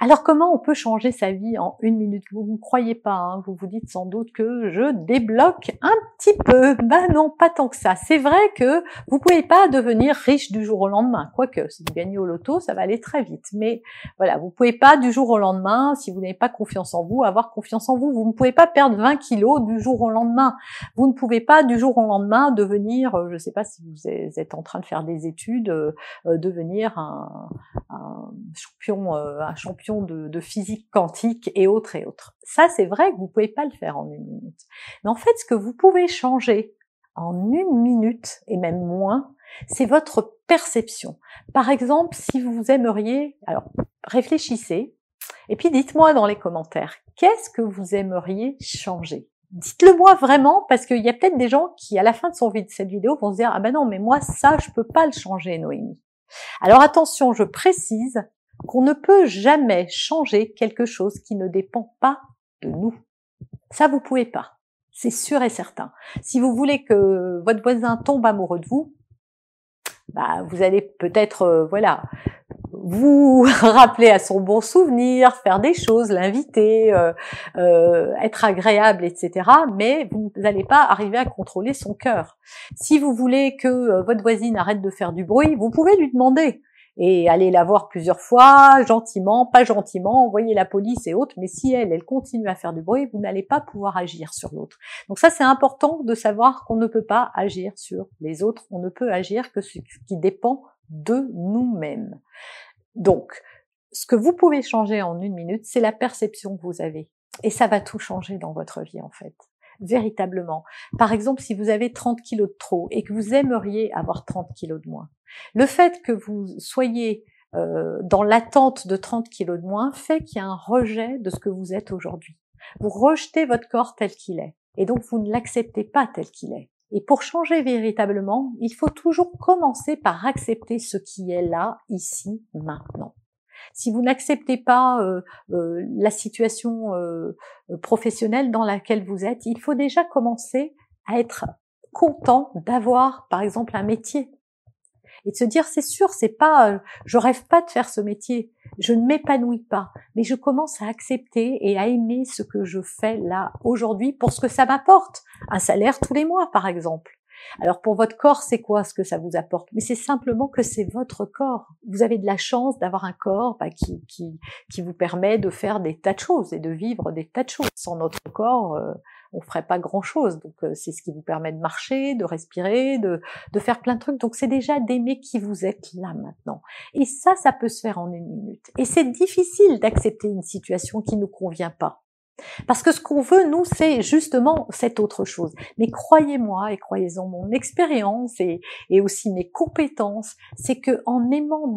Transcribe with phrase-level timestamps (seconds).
[0.00, 2.22] Alors comment on peut changer sa vie en une minute?
[2.30, 6.36] Vous ne croyez pas, hein vous vous dites sans doute que je débloque un petit
[6.44, 6.76] peu.
[6.84, 7.96] Ben non, pas tant que ça.
[7.96, 11.30] C'est vrai que vous pouvez pas devenir riche du jour au lendemain.
[11.34, 13.46] Quoique, si vous gagnez au loto, ça va aller très vite.
[13.54, 13.82] Mais
[14.18, 17.24] voilà, vous pouvez pas du jour au lendemain, si vous n'avez pas confiance en vous,
[17.24, 18.12] avoir confiance en vous.
[18.12, 20.56] Vous ne pouvez pas perdre 20 kilos du jour au lendemain.
[20.94, 23.82] Vous ne pouvez pas du jour au lendemain devenir, euh, je ne sais pas si
[23.82, 25.92] vous êtes en train de faire des études, euh,
[26.26, 27.48] euh, devenir un,
[27.90, 32.36] un champion, un champion de, physique quantique et autres et autres.
[32.42, 34.60] Ça, c'est vrai que vous pouvez pas le faire en une minute.
[35.02, 36.74] Mais en fait, ce que vous pouvez changer
[37.14, 39.34] en une minute et même moins,
[39.66, 41.18] c'est votre perception.
[41.52, 43.64] Par exemple, si vous aimeriez, alors
[44.04, 44.94] réfléchissez
[45.48, 49.28] et puis dites-moi dans les commentaires, qu'est-ce que vous aimeriez changer?
[49.50, 52.34] Dites-le moi vraiment parce qu'il y a peut-être des gens qui, à la fin de
[52.34, 55.06] son, cette vidéo, vont se dire ah ben non mais moi ça je peux pas
[55.06, 55.98] le changer Noémie.
[56.60, 58.22] Alors attention, je précise,
[58.66, 62.20] qu'on ne peut jamais changer quelque chose qui ne dépend pas
[62.62, 62.94] de nous.
[63.70, 64.58] Ça, vous pouvez pas.
[64.90, 65.92] C'est sûr et certain.
[66.22, 68.94] Si vous voulez que votre voisin tombe amoureux de vous,
[70.12, 72.02] bah, vous allez peut-être, euh, voilà,
[72.72, 77.12] vous rappeler à son bon souvenir, faire des choses, l'inviter, euh,
[77.56, 79.48] euh, être agréable, etc.
[79.76, 82.38] Mais vous n'allez pas arriver à contrôler son cœur.
[82.74, 86.62] Si vous voulez que votre voisine arrête de faire du bruit, vous pouvez lui demander
[86.98, 91.46] et aller la voir plusieurs fois, gentiment, pas gentiment, envoyer la police et autres, mais
[91.46, 94.78] si elle, elle continue à faire du bruit, vous n'allez pas pouvoir agir sur l'autre.
[95.08, 98.80] Donc ça, c'est important de savoir qu'on ne peut pas agir sur les autres, on
[98.80, 99.78] ne peut agir que ce
[100.08, 102.20] qui dépend de nous-mêmes.
[102.96, 103.40] Donc,
[103.92, 107.08] ce que vous pouvez changer en une minute, c'est la perception que vous avez.
[107.44, 109.34] Et ça va tout changer dans votre vie, en fait
[109.80, 110.64] véritablement.
[110.98, 114.54] Par exemple, si vous avez 30 kilos de trop et que vous aimeriez avoir 30
[114.54, 115.08] kilos de moins,
[115.54, 117.24] le fait que vous soyez
[117.54, 121.30] euh, dans l'attente de 30 kilos de moins fait qu'il y a un rejet de
[121.30, 122.36] ce que vous êtes aujourd'hui.
[122.80, 126.52] Vous rejetez votre corps tel qu'il est et donc vous ne l'acceptez pas tel qu'il
[126.52, 126.70] est.
[126.90, 132.42] Et pour changer véritablement, il faut toujours commencer par accepter ce qui est là, ici,
[132.54, 133.14] maintenant.
[133.72, 135.20] Si vous n'acceptez pas euh,
[135.52, 137.36] euh, la situation euh,
[137.82, 140.74] professionnelle dans laquelle vous êtes, il faut déjà commencer
[141.06, 141.46] à être
[141.92, 144.30] content d'avoir, par exemple, un métier
[145.24, 148.52] et de se dire c'est sûr, c'est pas, je rêve pas de faire ce métier,
[148.78, 152.80] je ne m'épanouis pas, mais je commence à accepter et à aimer ce que je
[152.82, 157.17] fais là aujourd'hui pour ce que ça m'apporte, un salaire tous les mois par exemple.
[157.60, 159.68] Alors pour votre corps, c'est quoi ce que ça vous apporte?
[159.72, 161.68] Mais c'est simplement que c'est votre corps.
[161.88, 164.38] Vous avez de la chance d'avoir un corps bah, qui, qui,
[164.70, 167.50] qui, vous permet de faire des tas de choses et de vivre des tas de
[167.50, 167.68] choses.
[167.74, 168.94] Sans notre corps, euh,
[169.32, 170.38] on ferait pas grand-chose.
[170.40, 173.20] Donc euh, c'est ce qui vous permet de marcher, de respirer, de,
[173.52, 174.20] de faire plein de trucs.
[174.20, 176.62] Donc c'est déjà d'aimer qui vous êtes là maintenant.
[176.94, 178.70] Et ça, ça peut se faire en une minute.
[178.78, 182.02] Et c'est difficile d'accepter une situation qui ne convient pas.
[182.66, 185.54] Parce que ce qu'on veut, nous, c'est justement cette autre chose.
[185.76, 188.60] Mais croyez-moi et croyez-en mon expérience et,
[188.90, 191.74] et aussi mes compétences, c'est que en aimant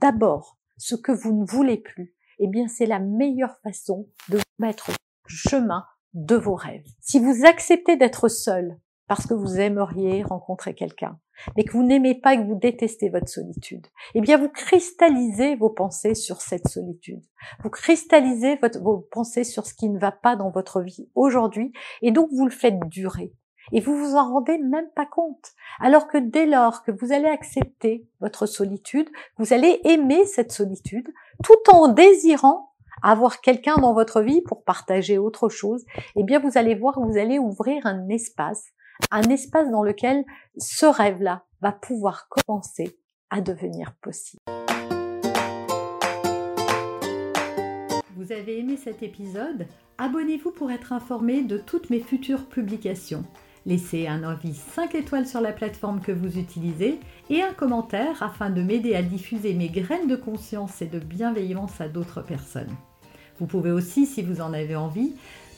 [0.00, 4.42] d'abord ce que vous ne voulez plus, eh bien, c'est la meilleure façon de vous
[4.58, 4.94] mettre au
[5.26, 5.84] chemin
[6.14, 6.86] de vos rêves.
[7.00, 11.18] Si vous acceptez d'être seul parce que vous aimeriez rencontrer quelqu'un,
[11.56, 15.56] mais que vous n'aimez pas et que vous détestez votre solitude, eh bien vous cristallisez
[15.56, 17.22] vos pensées sur cette solitude.
[17.62, 21.72] Vous cristallisez vos pensées sur ce qui ne va pas dans votre vie aujourd'hui
[22.02, 23.32] et donc vous le faites durer.
[23.72, 25.52] Et vous vous en rendez même pas compte.
[25.80, 29.08] Alors que dès lors que vous allez accepter votre solitude,
[29.38, 31.08] vous allez aimer cette solitude
[31.44, 32.70] tout en désirant
[33.02, 35.84] avoir quelqu'un dans votre vie pour partager autre chose,
[36.16, 38.72] eh bien vous allez voir, vous allez ouvrir un espace
[39.10, 40.24] un espace dans lequel
[40.56, 42.98] ce rêve-là va pouvoir commencer
[43.30, 44.42] à devenir possible.
[48.16, 49.66] Vous avez aimé cet épisode?
[49.98, 53.24] Abonnez-vous pour être informé de toutes mes futures publications.
[53.66, 56.98] Laissez un avis 5 étoiles sur la plateforme que vous utilisez
[57.28, 61.80] et un commentaire afin de m'aider à diffuser mes graines de conscience et de bienveillance
[61.80, 62.74] à d'autres personnes.
[63.38, 65.14] Vous pouvez aussi, si vous en avez envie,